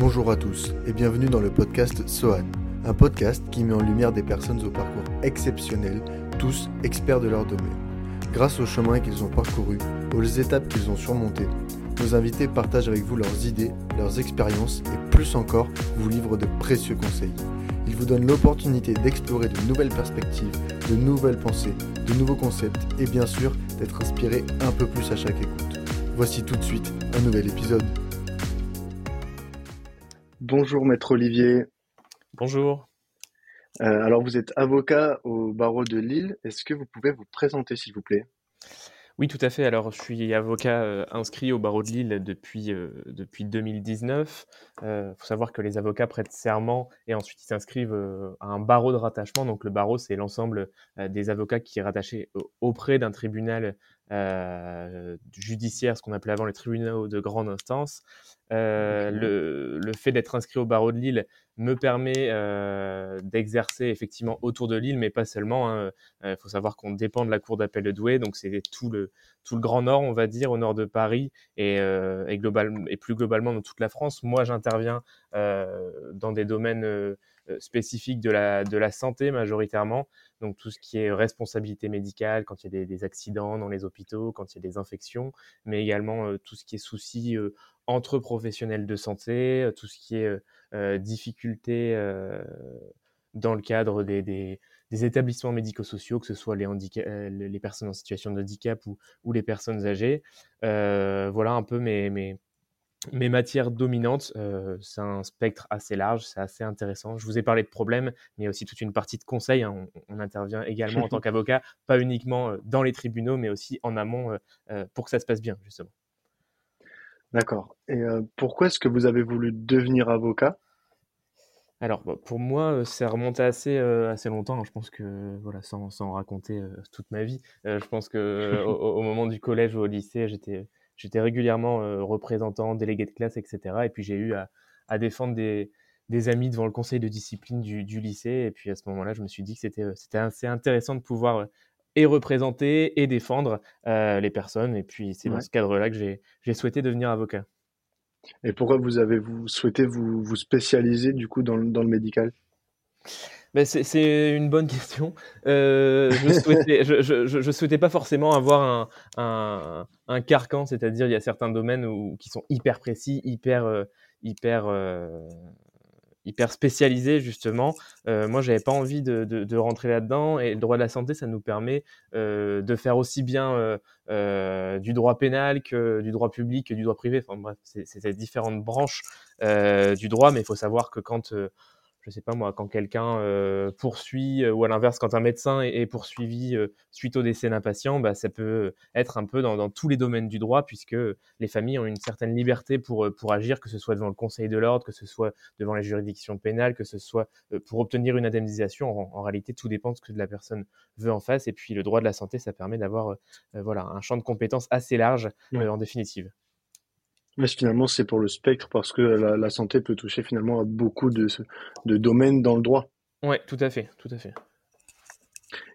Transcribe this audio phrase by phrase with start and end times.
[0.00, 2.46] Bonjour à tous et bienvenue dans le podcast SOAN,
[2.86, 6.00] un podcast qui met en lumière des personnes au parcours exceptionnel,
[6.38, 7.76] tous experts de leur domaine.
[8.32, 9.76] Grâce au chemin qu'ils ont parcouru,
[10.16, 11.46] aux étapes qu'ils ont surmontées,
[12.00, 15.68] nos invités partagent avec vous leurs idées, leurs expériences et plus encore
[15.98, 17.34] vous livrent de précieux conseils.
[17.86, 20.56] Ils vous donnent l'opportunité d'explorer de nouvelles perspectives,
[20.90, 21.74] de nouvelles pensées,
[22.06, 25.78] de nouveaux concepts et bien sûr d'être inspiré un peu plus à chaque écoute.
[26.16, 27.84] Voici tout de suite un nouvel épisode.
[30.50, 31.66] Bonjour maître Olivier.
[32.34, 32.88] Bonjour.
[33.82, 36.38] Euh, alors vous êtes avocat au barreau de Lille.
[36.42, 38.26] Est-ce que vous pouvez vous présenter s'il vous plaît?
[39.18, 39.64] Oui, tout à fait.
[39.64, 44.46] Alors, je suis avocat euh, inscrit au barreau de Lille depuis, euh, depuis 2019.
[44.82, 47.94] Il faut savoir que les avocats prêtent serment et ensuite ils s'inscrivent
[48.40, 49.44] à un barreau de rattachement.
[49.44, 52.28] Donc, le barreau, c'est l'ensemble des avocats qui est rattaché
[52.60, 53.76] auprès d'un tribunal
[55.32, 58.02] judiciaire, ce qu'on appelait avant les tribunaux de grande instance.
[58.52, 64.40] Euh, le, le, fait d'être inscrit au barreau de Lille me permet euh, d'exercer effectivement
[64.42, 65.68] autour de Lille, mais pas seulement.
[65.68, 65.92] Il hein.
[66.24, 69.12] euh, faut savoir qu'on dépend de la cour d'appel de Douai, donc c'est tout le,
[69.44, 72.96] tout le Grand Nord, on va dire, au nord de Paris et, et, global, et
[72.96, 74.24] plus globalement dans toute la France.
[74.24, 75.02] Moi, j'interviens
[75.32, 77.16] dans des domaines
[77.58, 80.08] spécifiques de la, de la santé majoritairement,
[80.40, 83.84] donc tout ce qui est responsabilité médicale, quand il y a des, accidents dans les
[83.84, 85.32] hôpitaux, quand il y a des infections,
[85.64, 87.36] mais également tout ce qui est soucis
[87.90, 90.38] entre professionnels de santé, euh, tout ce qui est euh,
[90.74, 91.94] euh, difficultés
[93.34, 96.66] dans le cadre des, des, établissements médico-sociaux, que ce soit les,
[97.30, 100.22] les personnes en situation de handicap ou, ou les personnes âgées.
[100.62, 102.38] voilà un peu mes,
[103.12, 104.32] mes matières dominantes.
[104.80, 107.16] c'est un spectre assez large, c'est assez intéressant.
[107.16, 109.62] Je vous ai parlé de problèmes, mais aussi toute une partie de conseils.
[109.62, 109.86] Hein.
[110.08, 114.38] On, intervient également en tant qu'avocat, pas uniquement dans les tribunaux, mais aussi en amont
[114.94, 115.90] pour que ça se passe bien, justement.
[117.32, 117.76] D'accord.
[117.88, 120.58] Et euh, pourquoi est-ce que vous avez voulu devenir avocat?
[121.80, 124.58] Alors, bah, pour moi, euh, ça remonte assez, euh, assez longtemps.
[124.58, 124.64] Hein.
[124.66, 126.60] Je pense que, voilà, sans, sans raconter
[126.92, 130.66] toute ma vie, je pense que au, moment du collège ou au lycée, j'étais,
[131.00, 133.84] j'étais régulièrement représentant, délégué de classe, etc.
[133.84, 134.50] Et puis j'ai eu à,
[134.88, 135.70] à défendre des,
[136.08, 138.44] des amis devant le conseil de discipline du, du lycée.
[138.46, 141.00] Et puis à ce moment-là, je me suis dit que c'était, c'était assez intéressant de
[141.00, 141.46] pouvoir
[141.96, 144.76] et représenter et défendre euh, les personnes.
[144.76, 147.44] Et puis, c'est dans ce cadre-là que j'ai souhaité devenir avocat.
[148.44, 152.32] Et pourquoi vous avez vous souhaité vous, vous spécialiser du coup dans, dans le médical?
[153.54, 155.14] Ben c'est une bonne question.
[155.46, 159.86] Euh, je souhaitais, souhaitais pas forcément avoir un,
[160.26, 163.84] carcan, c'est-à-dire il y a certains domaines qui sont hyper précis, hyper, euh,
[164.22, 164.66] hyper
[166.24, 167.74] hyper spécialisé justement.
[168.08, 171.26] Euh, moi, j'avais pas envie de, rentrer là-dedans et le droit de la santé, ça
[171.26, 171.84] nous permet
[172.14, 173.78] euh, de faire aussi bien euh,
[174.10, 177.22] euh du droit pénal que du droit public, que du droit privé.
[177.26, 179.02] Enfin bref, c'est différentes branches
[179.42, 181.34] euh, du droit, mais il faut savoir que quand
[182.02, 185.60] je sais pas moi, quand quelqu'un euh, poursuit, euh, ou à l'inverse, quand un médecin
[185.60, 189.56] est, poursuivi euh, suite au décès d'un patient, bah, ça peut être un peu dans,
[189.56, 190.96] dans, tous les domaines du droit, puisque
[191.40, 194.48] les familles ont une certaine liberté pour, pour agir, que ce soit devant le Conseil
[194.48, 197.28] de l'ordre, que ce soit devant les juridictions pénales, que ce soit
[197.66, 198.90] pour obtenir une indemnisation.
[198.90, 200.64] En, en, réalité, tout dépend de ce que la personne
[200.96, 201.48] veut en face.
[201.48, 203.16] Et puis, le droit de la santé, ça permet d'avoir
[203.52, 206.30] voilà, un champ de compétences assez large en définitive.
[207.40, 211.08] Mais finalement, c'est pour le spectre parce que la, santé peut toucher finalement à beaucoup
[211.08, 211.26] de,
[211.86, 212.90] de domaines dans le droit.
[213.22, 214.34] Oui, tout à fait, tout à fait.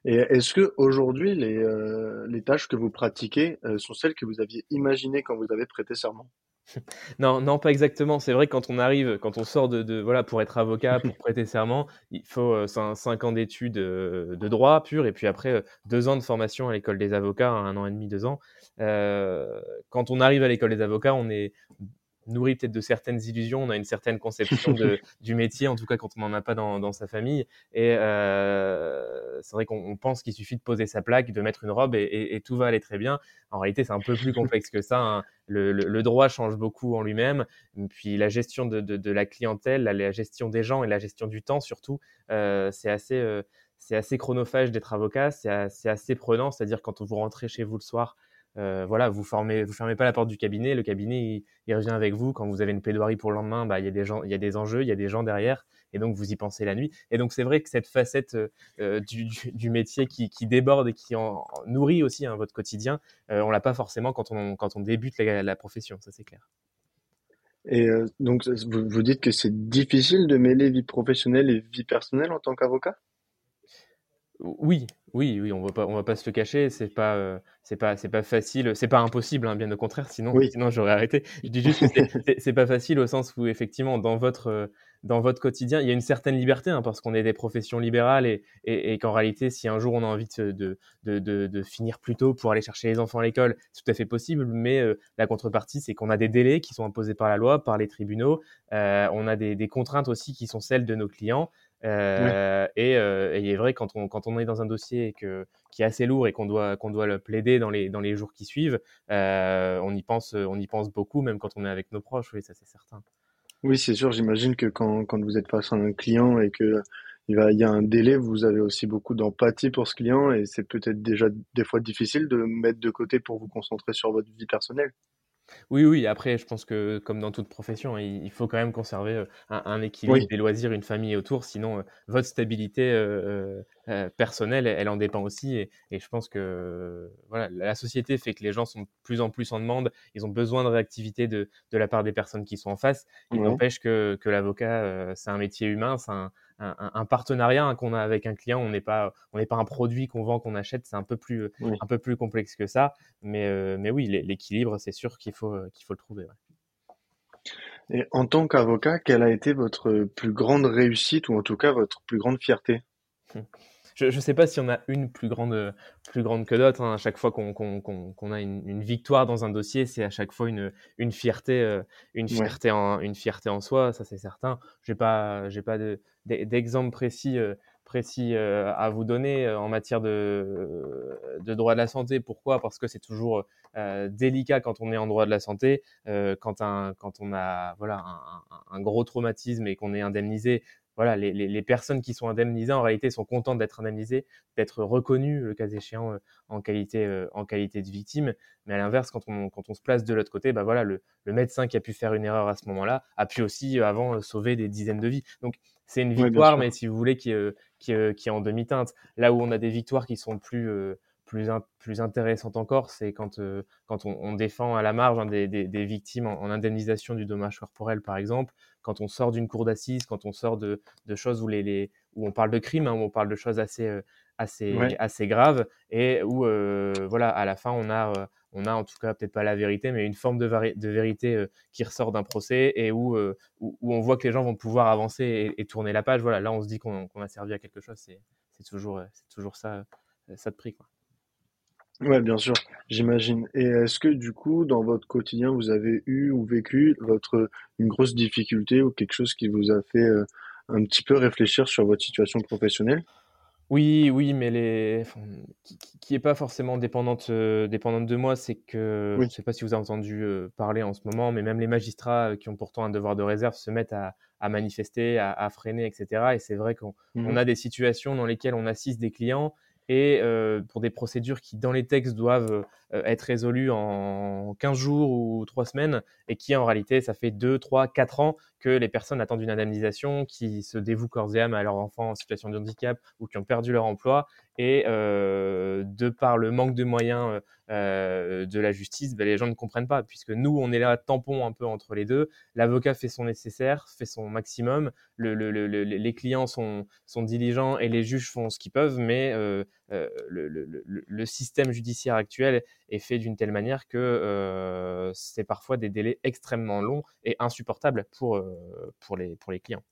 [0.05, 4.27] Et est-ce que aujourd'hui les, euh, les tâches que vous pratiquez euh, sont celles que
[4.27, 6.29] vous aviez imaginées quand vous avez prêté serment?
[7.19, 8.19] Non, non, pas exactement.
[8.19, 11.15] C'est vrai que quand on arrive, quand on sort de, voilà, pour être avocat, pour
[11.17, 16.07] prêter serment, il faut 5 euh, ans d'études de droit pur et puis après 2
[16.09, 18.39] ans de formation à l'école des avocats, un an et demi, 2 ans.
[18.79, 21.53] Euh, quand on arrive à l'école des avocats, on est
[22.27, 25.85] nourri peut-être de certaines illusions, on a une certaine conception de, du métier, en tout
[25.85, 27.47] cas quand on n'en a pas dans, dans, sa famille.
[27.73, 31.71] Et euh, c'est vrai qu'on pense qu'il suffit de poser sa plaque, de mettre une
[31.71, 33.19] robe et, et, tout va aller très bien.
[33.51, 34.99] En réalité, c'est un peu plus complexe que ça.
[34.99, 35.23] Hein.
[35.47, 37.45] Le, le, droit change beaucoup en lui-même.
[37.89, 41.27] Puis la gestion de, de, de, la clientèle, la, gestion des gens et la gestion
[41.27, 41.99] du temps surtout,
[42.31, 43.15] euh, c'est assez...
[43.15, 43.43] Euh,
[43.77, 47.75] c'est assez chronophage d'être avocat, c'est assez, assez prenant, c'est-à-dire quand vous rentrez chez vous
[47.75, 48.15] le soir,
[48.57, 49.65] euh, voilà, vous fermez
[49.97, 50.75] pas la porte du cabinet.
[50.75, 52.33] Le cabinet, il, revient avec vous.
[52.33, 54.31] Quand vous avez une plaidoirie pour le lendemain, bah, il y a des gens, il
[54.31, 56.65] y a des enjeux, il y a des gens derrière, et donc vous y pensez
[56.65, 56.91] la nuit.
[57.11, 58.37] Et donc c'est vrai que cette facette
[58.79, 62.99] euh, du, du, métier qui, déborde et qui en, nourrit aussi hein, votre quotidien,
[63.31, 65.97] euh, on l'a pas forcément quand on, débute la, la profession.
[66.01, 66.49] Ça c'est clair.
[67.67, 72.31] Et euh, donc vous dites que c'est difficile de mêler vie professionnelle et vie personnelle
[72.31, 72.97] en tant qu'avocat?
[74.39, 76.69] Oui, oui, oui, on va pas, on va pas se le cacher.
[76.69, 78.75] C'est pas, euh, c'est pas, c'est pas facile.
[78.75, 80.09] C'est pas impossible, hein, bien au contraire.
[80.09, 81.23] Sinon, sinon j'aurais arrêté.
[81.43, 84.67] Je dis juste que c'est pas facile au sens où effectivement, dans votre, euh,
[85.03, 87.79] dans votre quotidien, il y a une certaine liberté, hein, parce qu'on est des professions
[87.79, 91.63] libérales et, et, qu'en réalité, si un jour on a envie de, de, de, de,
[91.63, 94.45] finir plus tôt pour aller chercher les enfants à l'école, c'est tout à fait possible.
[94.45, 97.63] Mais euh, la contrepartie, c'est qu'on a des délais qui sont imposés par la loi,
[97.63, 98.41] par les tribunaux.
[98.71, 101.51] on a des, des contraintes aussi qui sont celles de nos clients.
[101.85, 105.45] Euh, euh, et, il est vrai, quand on, quand on est dans un dossier que,
[105.71, 108.15] qui est assez lourd et qu'on doit, qu'on doit le plaider dans les, dans les
[108.15, 108.79] jours qui suivent,
[109.11, 112.33] euh, on, y pense, on y pense beaucoup, même quand on est avec nos proches,
[112.33, 113.03] oui, ça c'est certain.
[113.63, 116.81] Oui, c'est sûr, j'imagine que quand, quand vous êtes face à un client et que
[117.27, 120.31] il, va, il y a un délai, vous avez aussi beaucoup d'empathie pour ce client
[120.31, 124.11] et c'est peut-être déjà des fois difficile de mettre de côté pour vous concentrer sur
[124.11, 124.91] votre vie personnelle.
[125.69, 129.13] Oui, oui, après, je pense que comme dans toute profession, il faut quand même conserver
[129.13, 133.63] euh, un, équilibre des loisirs, une famille autour, sinon euh, votre stabilité euh,
[134.17, 135.57] personnelle, elle en dépend aussi.
[135.57, 139.29] Et, je pense que voilà, la société fait que les gens sont de plus en
[139.29, 142.69] plus en demande, ils ont besoin de réactivité de, la part des personnes qui sont
[142.69, 143.05] en face.
[143.31, 147.93] Il n'empêche que, que l'avocat, c'est un métier humain, c'est un, un, partenariat hein, qu'on
[147.93, 148.59] a avec un client.
[148.59, 150.85] On n'est pas, on n'est pas un produit qu'on vend, qu'on achète.
[150.85, 152.93] C'est un peu plus, un peu plus complexe que ça.
[153.21, 156.25] Mais, euh, mais oui, l'équilibre, c'est sûr qu'il faut, euh, qu'il faut le trouver.
[157.89, 161.71] Et en tant qu'avocat, quelle a été votre plus grande réussite ou en tout cas
[161.71, 162.83] votre plus grande fierté?
[163.95, 165.73] Je ne sais pas si on a une plus grande,
[166.11, 166.81] plus grande que d'autres.
[166.81, 166.95] Hein.
[166.95, 170.73] À chaque fois qu'on a une, victoire dans un dossier, c'est à chaque fois une,
[170.97, 171.81] une fierté, euh,
[172.13, 173.93] une fierté en, une fierté en soi.
[173.93, 174.59] Ça c'est certain.
[174.83, 175.77] J'ai pas, j'ai pas
[176.25, 177.37] d'exemple précis.
[177.37, 177.55] Euh,
[177.85, 182.19] précis euh, à vous donner en matière de, de droit de la santé.
[182.19, 182.59] Pourquoi?
[182.59, 183.45] Parce que c'est toujours
[184.09, 188.03] délicat quand on est en droit de la santé, quand, un, quand on a voilà,
[188.71, 190.63] un gros traumatisme et qu'on est indemnisé,
[190.95, 194.25] voilà, les, les, personnes qui sont indemnisées en réalité sont contentes d'être indemnisées,
[194.55, 198.33] d'être reconnues, le cas échéant, euh, en qualité, euh, en qualité de victime.
[198.65, 201.01] Mais à l'inverse, quand on, quand on se place de l'autre côté, bah voilà, le,
[201.25, 203.85] le, médecin qui a pu faire une erreur à ce moment-là a pu aussi euh,
[203.85, 205.23] avant sauver des dizaines de vies.
[205.41, 205.55] Donc
[205.85, 207.33] c'est une victoire, mais si vous voulez, qui,
[207.79, 208.93] qui, qui, est en demi-teinte.
[209.17, 210.95] Là où on a des victoires qui sont plus
[211.25, 211.49] plus,
[211.79, 215.85] plus intéressante encore, c'est quand, euh, quand on, défend à la marge hein, des, des,
[215.85, 218.53] victimes en, indemnisation du dommage corporel, par exemple,
[218.85, 221.89] quand on sort d'une cour d'assises, quand on sort de, de choses où, les, les,
[222.13, 224.01] où on parle de crimes, hein, où on parle de choses assez, euh,
[224.37, 228.13] assez graves, et où, euh, voilà, à la fin, on a,
[228.51, 231.45] on a en tout cas peut-être pas la vérité, mais une forme de, de vérité
[231.71, 233.17] qui ressort d'un procès et où,
[233.59, 236.21] où, on voit que les gens vont pouvoir avancer et, tourner la page.
[236.21, 237.97] Voilà, là, on se dit qu'on a servi à quelque chose.
[237.97, 239.83] C'est toujours, c'est toujours ça,
[240.35, 240.75] ça de prix.
[240.75, 240.85] Quoi.
[242.01, 242.53] Ouais, bien sûr,
[242.89, 243.47] j'imagine.
[243.53, 247.49] Et est-ce que du coup, dans votre quotidien, vous avez eu ou vécu votre
[247.79, 250.25] une grosse difficulté ou quelque chose qui vous a fait euh,
[250.67, 253.03] un petit peu réfléchir sur votre situation professionnelle?
[253.71, 255.03] Oui, oui, mais les,
[256.01, 259.53] qui, n'est pas forcément dépendante, euh, dépendante de moi, c'est que je ne sais pas
[259.53, 262.55] si vous avez entendu euh, parler en ce moment, mais même les magistrats qui ont
[262.55, 266.35] pourtant un devoir de réserve se mettent à, à manifester, à, à freiner, etc.
[266.35, 269.55] Et c'est vrai qu'on on mmh a des situations dans lesquelles on assiste des clients
[269.89, 274.77] et euh, pour des procédures qui, dans les textes, doivent euh, être résolues en 15
[274.77, 278.69] jours ou 3 semaines, et qui, en réalité, ça fait 2, 3, 4 ans que
[278.69, 282.15] les personnes attendent une indemnisation, qui se dévouent corps et âme à leurs enfants en
[282.15, 284.27] situation de handicap ou qui ont perdu leur emploi.
[284.57, 287.41] Et euh, de par le manque de moyens
[287.71, 290.97] euh, de la justice, ben, les gens ne comprennent pas, puisque nous, on est là
[290.97, 292.29] tampon un peu entre les deux.
[292.53, 297.79] L'avocat fait son nécessaire, fait son maximum, le, le, le, les clients sont, sont, diligents
[297.79, 302.99] et les juges font ce qu'ils peuvent, mais euh, euh le, système judiciaire actuel est
[302.99, 308.41] fait d'une telle manière que euh, c'est parfois des délais extrêmement longs et insupportables pour,
[308.99, 309.83] pour, les, pour les clients.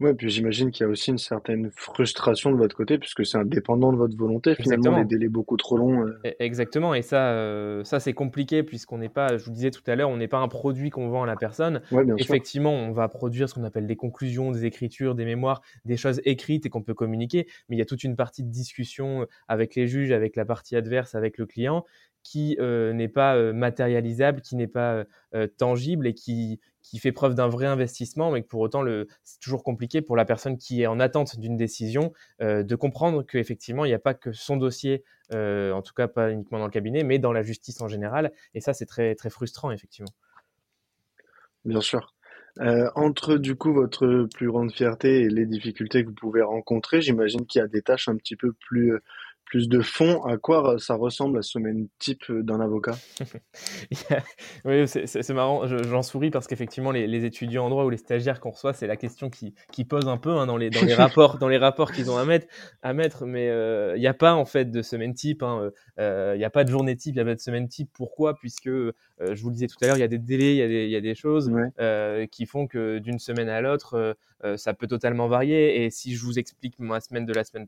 [0.00, 3.38] Ouais, puis j'imagine qu'il y a aussi une certaine frustration de votre côté, puisque c'est
[3.38, 6.06] indépendant de votre volonté, finalement, des délais beaucoup trop longs.
[6.06, 6.20] Euh.
[6.24, 9.82] E, exactement, et ça, euh, ça c'est compliqué, puisqu'on n'est pas, je vous disais tout
[9.86, 11.82] à l'heure, on n'est pas un produit qu'on vend à la personne.
[11.90, 15.62] Ouais, bien Effectivement, on va produire ce qu'on appelle des conclusions, des écritures, des mémoires,
[15.84, 18.50] des choses écrites et qu'on peut communiquer, mais il y a toute une partie de
[18.50, 21.84] discussion avec les juges, avec la partie adverse, avec le client,
[22.22, 27.12] qui euh, n'est pas euh, matérialisable, qui n'est pas euh, tangible et qui, qui fait
[27.12, 28.84] preuve d'un vrai investissement, mais que pour autant,
[29.24, 33.84] c'est toujours compliqué pour la personne qui est en attente d'une décision de comprendre qu'effectivement,
[33.84, 37.04] il n'y a pas que son dossier, en tout cas pas uniquement dans le cabinet,
[37.04, 38.32] mais dans la justice en général.
[38.54, 40.12] Et ça, c'est très, très frustrant, effectivement.
[41.64, 42.14] Bien sûr.
[42.96, 47.46] entre du coup votre plus grande fierté et les difficultés que vous pouvez rencontrer, j'imagine
[47.46, 48.92] qu'il y a des tâches un petit peu plus
[49.44, 52.96] plus de fond, à quoi ça ressemble la semaine type d'un avocat
[54.64, 58.50] Oui, c'est marrant, j'en souris parce qu'effectivement, les, étudiants en droit ou les stagiaires qu'on
[58.50, 61.38] reçoit, c'est la question qui, qui, pose un peu hein, dans, les, dans, les, rapports,
[61.38, 62.46] dans les rapports qu'ils ont à mettre,
[62.82, 63.48] à mettre mais
[63.94, 66.70] il n'y a pas en fait de semaine type, hein, il n'y a pas de
[66.70, 67.90] journée type, il n'y a pas de semaine type.
[67.92, 68.34] Pourquoi?
[68.34, 70.96] Puisque, je vous le disais tout à l'heure, il y a des délais, il y
[70.96, 71.52] a des choses
[72.30, 74.16] qui font que d'une semaine à l'autre,
[74.56, 75.84] ça peut totalement varier.
[75.84, 77.66] Et si je vous explique ma semaine de la semaine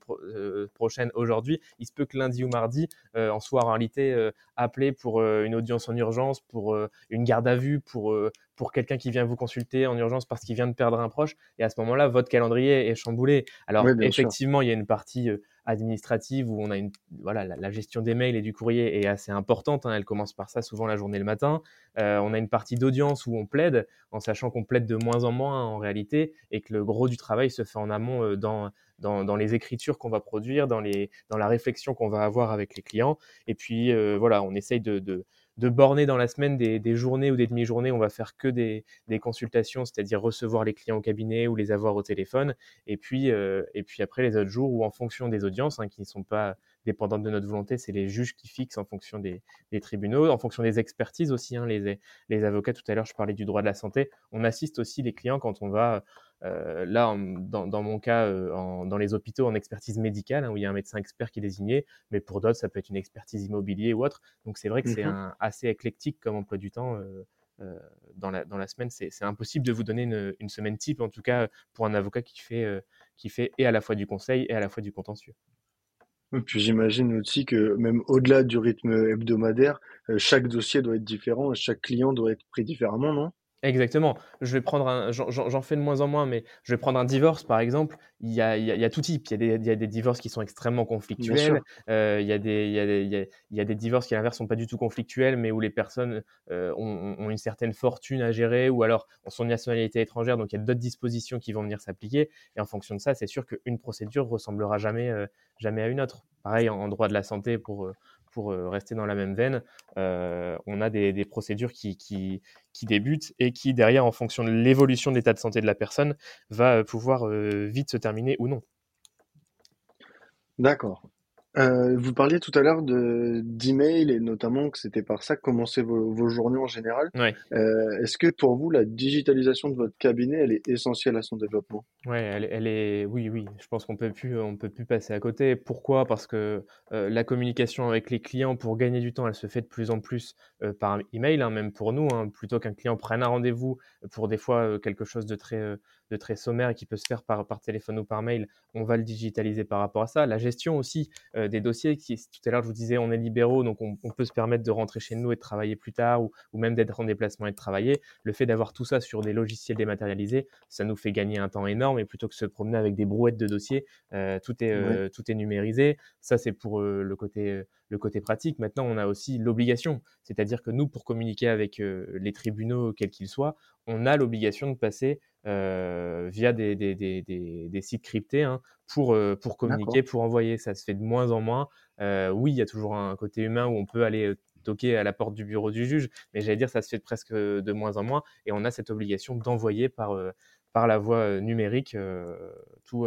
[0.74, 4.30] prochaine aujourd'hui, il se peut que lundi ou mardi, euh, en soit en réalité euh,
[4.56, 6.76] appelé pour euh, une audience en urgence, pour
[7.10, 8.16] une garde à vue, pour,
[8.56, 11.36] pour quelqu'un qui vient vous consulter en urgence parce qu'il vient de perdre un proche.
[11.58, 13.44] Et à ce moment-là, votre calendrier est chamboulé.
[13.66, 15.30] Alors, effectivement, il y a une partie
[15.66, 16.92] administrative où on a une
[17.22, 19.86] voilà la, gestion des mails et du courrier est assez importante.
[19.86, 19.94] Hein.
[19.94, 21.62] elle commence par ça souvent la journée le matin.
[21.96, 25.32] on a une partie d'audience où on plaide en sachant qu'on plaide de moins en
[25.32, 28.70] moins en réalité et que le gros du travail se fait en amont dans
[29.04, 32.74] dans, les écritures qu'on va produire, dans, les, dans la réflexion qu'on va avoir avec
[32.74, 33.18] les clients.
[33.46, 35.24] Et puis, euh, voilà, on essaye de, de,
[35.68, 37.92] borner dans la semaine des, journées ou des demi-journées.
[37.92, 38.84] On va faire que des,
[39.20, 42.54] consultations, c'est-à-dire recevoir les clients au cabinet ou les avoir au téléphone.
[42.86, 45.88] Et puis, euh, et puis après, les autres jours où en fonction des audiences, hein,
[45.88, 46.56] qui ne sont pas
[46.86, 49.42] dépendantes de notre volonté, c'est les juges qui fixent en fonction des,
[49.80, 51.56] tribunaux, en fonction des expertises aussi.
[51.56, 54.10] Hein, les, les avocats, tout à l'heure, je parlais du droit de la santé.
[54.32, 56.04] On assiste aussi les clients quand on va
[56.42, 60.62] euh, là, dans, mon cas, euh, dans les hôpitaux, en expertise médicale, hein, où il
[60.62, 62.96] y a un médecin expert qui est désigné, mais pour d'autres, ça peut être une
[62.96, 64.20] expertise immobilier ou autre.
[64.44, 67.00] Donc c'est vrai que c'est mmh assez éclectique comme emploi du temps.
[67.60, 67.78] Euh,
[68.16, 70.02] dans, la, dans la semaine, c'est impossible de vous donner
[70.40, 72.82] une, semaine type, en tout cas pour un avocat qui fait,
[73.16, 75.34] qui fait et à la fois du conseil et à la fois du contentieux.
[76.46, 79.80] puis j'imagine aussi que même au-delà du rythme hebdomadaire,
[80.16, 83.32] chaque dossier doit être différent et chaque client doit être pris différemment, non?
[83.64, 84.18] Exactement.
[84.42, 87.06] Je vais prendre un, j'en fais de moins en moins, mais je vais prendre un
[87.06, 87.96] divorce par exemple.
[88.20, 89.26] Il y a, il y a, tout type.
[89.28, 91.62] Il y, a des, il y a des divorces qui sont extrêmement conflictuels.
[91.88, 94.14] Euh, il, y a des, il, y a des, il, y a, des divorces qui
[94.14, 97.38] à l'inverse sont pas du tout conflictuels, mais où les personnes euh, ont, ont, une
[97.38, 100.36] certaine fortune à gérer ou alors ont son nationalité étrangère.
[100.36, 102.28] Donc il y a d'autres dispositions qui vont venir s'appliquer.
[102.56, 106.02] Et en fonction de ça, c'est sûr qu'une procédure ressemblera jamais, euh, jamais à une
[106.02, 106.26] autre.
[106.42, 107.90] Pareil en, droit de la santé pour
[108.34, 109.62] pour rester dans la même veine,
[109.96, 112.42] on a des, procédures qui, qui,
[112.74, 115.74] qui débute et qui, derrière, en fonction de l'évolution de l'état de santé de la
[115.74, 116.16] personne,
[116.50, 118.62] va euh, pouvoir euh, vite se terminer ou non.
[120.58, 121.08] D'accord.
[121.56, 125.40] Euh, vous parliez tout à l'heure de d'email et notamment que c'était par ça que
[125.40, 127.10] commençaient vos, journées en général.
[127.52, 131.36] Euh, est-ce que pour vous la digitalisation de votre cabinet elle est essentielle à son
[131.36, 131.84] développement?
[132.06, 133.44] Ouais, elle, est oui oui.
[133.58, 135.54] Je pense qu'on peut plus on peut plus passer à côté.
[135.54, 136.06] Pourquoi?
[136.06, 139.60] Parce que euh, la communication avec les clients pour gagner du temps, elle se fait
[139.60, 140.34] de plus en plus
[140.80, 142.08] par email, hein, même pour nous.
[142.12, 143.78] Hein, plutôt qu'un client prenne un rendez-vous
[144.10, 145.76] pour des fois quelque chose de très
[146.10, 148.84] de très sommaire et qui peut se faire par, par téléphone ou par mail, on
[148.84, 150.26] va le digitaliser par rapport à ça.
[150.26, 153.16] La gestion aussi euh, des dossiers, qui tout à l'heure je vous disais, on est
[153.16, 156.22] libéraux, donc on, peut se permettre de rentrer chez nous et de travailler plus tard
[156.22, 158.00] ou, ou même d'être en déplacement et de travailler.
[158.22, 161.66] Le fait d'avoir tout ça sur des logiciels dématérialisés, ça nous fait gagner un temps
[161.66, 165.08] énorme et plutôt que se promener avec des brouettes de dossiers, euh, tout, est, euh,
[165.08, 165.96] tout est numérisé.
[166.20, 168.58] Ça, c'est pour le côté le côté pratique.
[168.58, 173.28] Maintenant, on a aussi l'obligation, c'est-à-dire que nous, pour communiquer avec les tribunaux, quels qu'ils
[173.28, 173.56] soient,
[173.86, 177.22] on a l'obligation de passer euh, via des, des, des,
[177.68, 180.56] des, sites cryptés hein, pour, euh, pour communiquer, pour envoyer.
[180.56, 181.68] Ça se fait de moins en moins.
[182.00, 185.02] Euh, oui, il y a toujours un côté humain où on peut aller toquer à
[185.02, 187.98] la porte du bureau du juge, mais j'allais dire ça se fait presque de moins
[187.98, 190.18] en moins et on a cette obligation d'envoyer par,
[190.72, 191.94] par la voie numérique
[192.86, 193.06] tous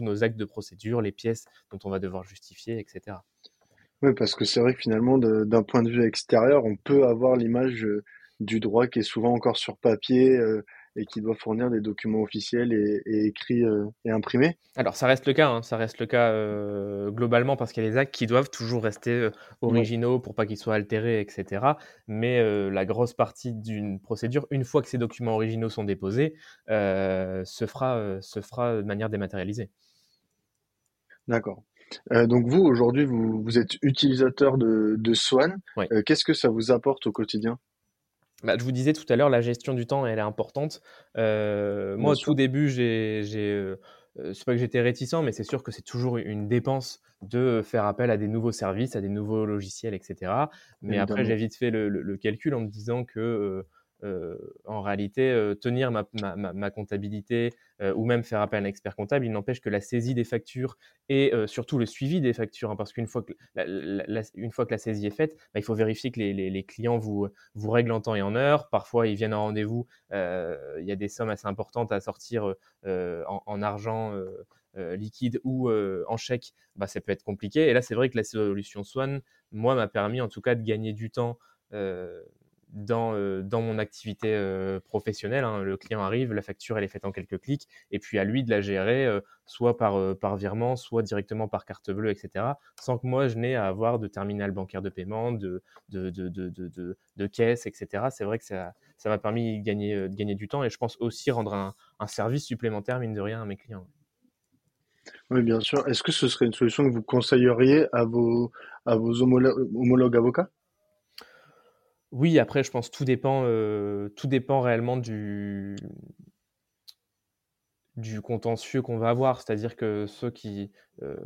[0.00, 3.18] nos actes de procédure, les pièces dont on va devoir justifier, etc.
[4.02, 7.36] Oui, parce que c'est vrai que finalement, d'un point de vue extérieur, on peut avoir
[7.36, 7.86] l'image
[8.40, 10.38] du droit qui est souvent encore sur papier,
[10.96, 15.26] et qui doit fournir des documents officiels et, écrits euh, et imprimés Alors ça reste
[15.26, 15.62] le cas, hein.
[15.62, 18.84] ça reste le cas euh, globalement parce qu'il y a des actes qui doivent toujours
[18.84, 21.66] rester euh, originaux pour pas qu'ils soient altérés, etc.
[22.06, 26.34] Mais la grosse partie d'une procédure, une fois que ces documents originaux sont déposés,
[26.68, 29.70] se, fera, se fera de manière dématérialisée.
[31.28, 31.62] D'accord.
[32.10, 35.58] donc vous, aujourd'hui, vous, vous, êtes utilisateur de, de Swan.
[36.04, 37.58] Qu'est-ce que ça vous apporte au quotidien?
[38.42, 40.82] Bah, je vous disais tout à l'heure, la gestion du temps, elle est importante.
[41.16, 43.76] Euh, moi, au tout début, j'ai, euh,
[44.18, 47.62] euh, c'est pas que j'étais réticent, mais c'est sûr que c'est toujours une dépense de
[47.64, 50.32] faire appel à des nouveaux services, à des nouveaux logiciels, etc.
[50.82, 53.64] Mais après, j'ai vite fait le, calcul en me disant que
[54.64, 59.24] en réalité, euh, tenir ma, comptabilité euh, ou même faire appel à un expert comptable,
[59.24, 60.76] il n'empêche que la saisie des factures
[61.08, 64.78] et surtout le suivi des factures, hein, parce qu'une fois, que la, fois que la
[64.78, 68.14] saisie est faite, bah, il faut vérifier que les, clients vous, vous règlent en temps
[68.14, 68.68] et en heure.
[68.70, 72.54] Parfois, ils viennent en rendez-vous, il y a des sommes assez importantes à sortir
[72.86, 74.18] en, argent
[74.76, 77.68] liquide ou en chèque, bah, ça peut être compliqué.
[77.68, 79.20] Et là, c'est vrai que la solution Swan,
[79.52, 81.38] moi, m'a permis en tout cas de gagner du temps
[82.74, 85.44] dans, euh, dans mon activité euh, professionnelle.
[85.44, 85.62] Hein.
[85.62, 88.44] Le client arrive, la facture elle est faite en quelques clics, et puis à lui
[88.44, 92.44] de la gérer, euh, soit par, par virement, soit directement par carte bleue, etc.
[92.80, 96.28] Sans que moi je n'ai à avoir de terminal bancaire de paiement, de, de, de,
[96.28, 98.04] de, de caisse, etc.
[98.10, 100.78] C'est vrai que ça ça m'a permis de gagner, de gagner du temps, et je
[100.78, 103.86] pense aussi rendre un, un service supplémentaire, mine de rien, à mes clients.
[105.30, 105.86] Oui, bien sûr.
[105.88, 108.50] Est-ce que ce serait une solution que vous conseilleriez à vos,
[108.86, 110.48] à vos homologues avocats?
[112.14, 115.76] Oui, après, je pense tout dépend, euh, tout dépend réellement du,
[118.22, 119.42] contentieux qu'on va avoir.
[119.42, 120.70] C'est-à-dire que ceux qui.
[121.02, 121.16] Euh,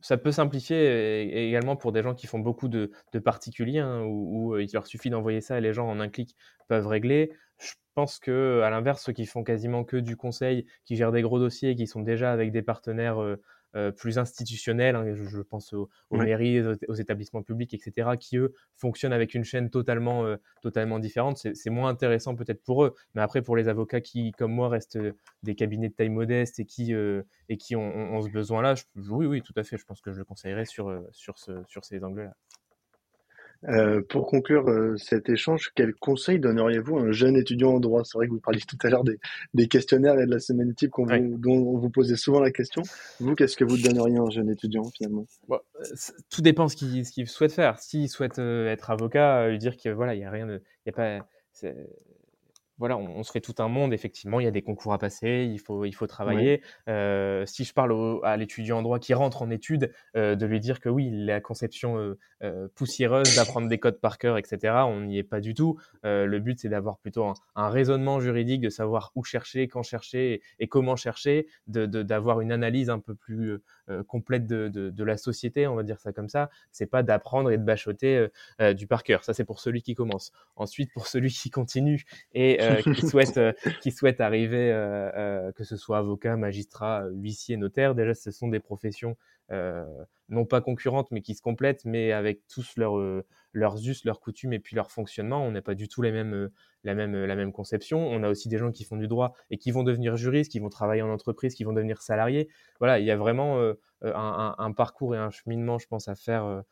[0.00, 2.90] ça peut simplifier également pour des gens qui font beaucoup de,
[3.22, 6.36] particuliers, hein, où, euh, il leur suffit d'envoyer ça et les gens en un clic
[6.68, 7.32] peuvent régler.
[7.58, 11.22] Je pense que, à l'inverse, ceux qui font quasiment que du conseil, qui gèrent des
[11.22, 13.18] gros dossiers, qui sont déjà avec des partenaires
[13.96, 19.34] plus institutionnels, hein, je, pense aux, mairies, aux, établissements publics, etc., qui eux fonctionnent avec
[19.34, 21.36] une chaîne totalement, euh, totalement différente.
[21.36, 24.98] C'est moins intéressant peut-être pour eux, mais après pour les avocats qui, comme moi, restent
[25.42, 29.42] des cabinets de taille modeste et qui, euh, et qui ont, ce besoin-là, oui, oui,
[29.42, 32.34] tout à fait, je pense que je le conseillerais sur, sur, ce, sur ces angles-là.
[33.68, 38.02] Euh, pour conclure euh, cet échange, quel conseil donneriez-vous à un jeune étudiant en droit?
[38.04, 39.18] C'est vrai que vous parliez tout à l'heure des,
[39.54, 42.82] des, questionnaires et de la semaine type dont on vous posait souvent la question.
[43.20, 45.26] Vous, qu'est-ce que vous donneriez à un jeune étudiant finalement?
[45.50, 45.56] Euh,
[46.30, 47.78] Tout dépend ce qu'il souhaite faire.
[47.78, 50.92] S'il souhaite être avocat, lui dire qu'il voilà, il y a rien de, y a
[50.92, 51.26] pas,
[52.78, 53.94] voilà, on, se fait tout un monde.
[53.94, 56.62] Effectivement, il y a des concours à passer, il faut, il faut travailler.
[56.88, 60.60] Euh, si je parle à l'étudiant en droit qui rentre en études, euh, de lui
[60.60, 65.18] dire que oui, la conception euh, poussiéreuse d'apprendre des codes par cœur, etc., on n'y
[65.18, 65.78] est pas du tout.
[66.04, 70.68] le but, c'est d'avoir plutôt un, raisonnement juridique, de savoir où chercher, quand chercher et,
[70.68, 73.58] comment chercher, d'avoir de, une analyse un peu plus
[74.06, 76.50] complète de, de, la société, on va dire ça comme ça.
[76.72, 78.28] C'est pas d'apprendre et de bachoter
[78.76, 79.24] du par cœur.
[79.24, 80.32] Ça, c'est pour celui qui commence.
[80.56, 85.64] Ensuite, pour celui qui continue et euh, qui souhaitent euh, qui souhaitent arriver, euh, que
[85.64, 87.94] ce soit avocat, magistrat, huissier, notaire.
[87.94, 89.16] Déjà, ce sont des professions
[89.50, 93.22] non pas concurrentes, mais qui se complètent, mais avec tous leurs
[93.52, 95.44] leurs us, leurs coutumes et puis leur fonctionnement.
[95.44, 96.50] On n'a pas du tout les mêmes
[96.84, 97.98] la même la même conception.
[97.98, 100.58] On a aussi des gens qui font du droit et qui vont devenir juristes, qui
[100.58, 102.48] vont travailler en entreprise, qui vont devenir salariés.
[102.80, 103.60] Voilà, il y a vraiment
[104.02, 106.62] un, parcours et un cheminement, je pense, à faire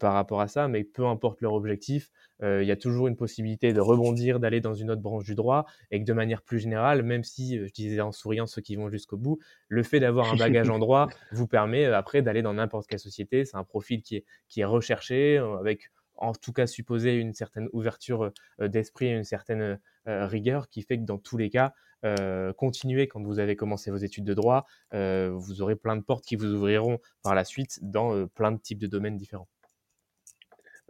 [0.00, 0.68] par rapport à ça.
[0.68, 2.10] Mais peu importe leur objectif,
[2.42, 5.66] il y a toujours une possibilité de rebondir, d'aller dans une autre branche du droit,
[5.90, 8.88] et que de manière plus générale, même si je disais en souriant ceux qui vont
[8.88, 12.86] jusqu'au bout, le fait d'avoir un bagage en droit vous permet après d'aller dans n'importe
[12.86, 13.44] quelle société.
[13.44, 17.68] C'est un profil qui est, qui est recherché, avec en tout cas supposer une certaine
[17.72, 21.72] ouverture d'esprit et une certaine rigueur qui fait que dans tous les cas,
[22.56, 26.36] continuez quand vous avez commencé vos études de droit, vous aurez plein de portes qui
[26.36, 29.48] vous ouvriront par la suite dans plein de types de domaines différents.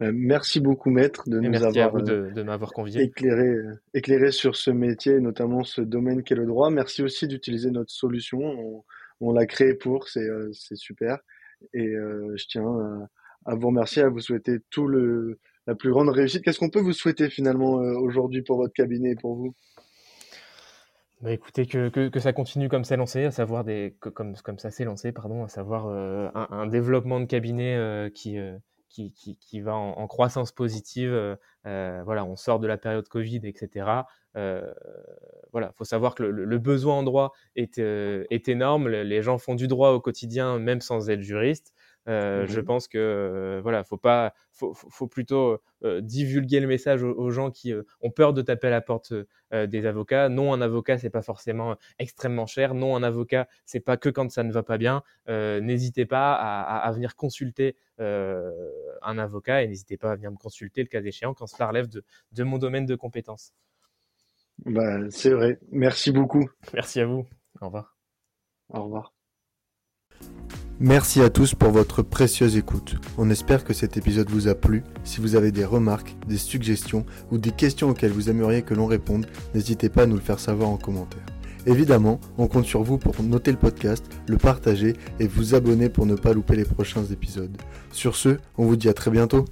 [0.01, 3.01] Euh, merci beaucoup, maître, de nous avoir de, de m'avoir convié.
[3.01, 6.69] Éclairé, euh, éclairé sur ce métier, notamment ce domaine qu'est le droit.
[6.69, 8.39] Merci aussi d'utiliser notre solution.
[8.39, 8.83] On,
[9.21, 11.19] on l'a créé pour, c'est euh, super.
[11.73, 13.07] Et je tiens
[13.45, 16.43] à, vous remercier, à vous souhaiter tout le la plus grande réussite.
[16.43, 19.55] Qu'est-ce qu'on peut vous souhaiter finalement aujourd'hui pour votre cabinet et pour vous?
[21.21, 24.59] Bah écoutez, que, que, que, ça continue comme c'est lancé, à savoir des, comme, comme
[24.59, 28.37] ça s'est lancé, pardon, à savoir un, un, développement de cabinet qui,
[28.95, 31.11] qui, qui, qui va en, croissance positive.
[31.11, 33.87] Euh, euh, voilà, on sort de la période Covid, etc.
[34.37, 34.73] Euh,
[35.51, 38.87] voilà, faut savoir que le, le besoin en droit est, est, énorme.
[38.87, 41.73] Les gens font du droit au quotidien, même sans être juriste.
[42.07, 46.67] Euh, je mmh pense que euh, voilà, faut pas, faut, faut plutôt euh, divulguer le
[46.67, 49.13] message aux, gens qui ont peur de taper à la porte
[49.51, 50.29] des avocats.
[50.29, 52.73] Non, un avocat c'est pas forcément extrêmement cher.
[52.73, 55.03] Non, un avocat c'est pas que quand ça ne va pas bien.
[55.27, 60.81] n'hésitez pas à, à, venir consulter un avocat et n'hésitez pas à venir me consulter
[60.81, 63.53] le cas échéant quand cela relève de, de mon domaine de compétences.
[64.65, 65.59] Bah, c'est vrai.
[65.71, 66.49] Merci beaucoup.
[66.73, 67.25] Merci à vous.
[67.61, 67.97] Au revoir.
[68.69, 69.14] Au revoir.
[70.81, 72.97] Merci à tous pour votre précieuse écoute.
[73.17, 74.83] On espère que cet épisode vous a plu.
[75.05, 78.85] Si vous avez des remarques, des suggestions ou des questions auxquelles vous aimeriez que l'on
[78.85, 81.25] réponde, n'hésitez pas à nous le faire savoir en commentaire.
[81.65, 86.05] Évidemment, on compte sur vous pour noter le podcast, le partager et vous abonner pour
[86.05, 87.55] ne pas louper les prochains épisodes.
[87.93, 89.45] Sur ce, on vous dit à très bientôt.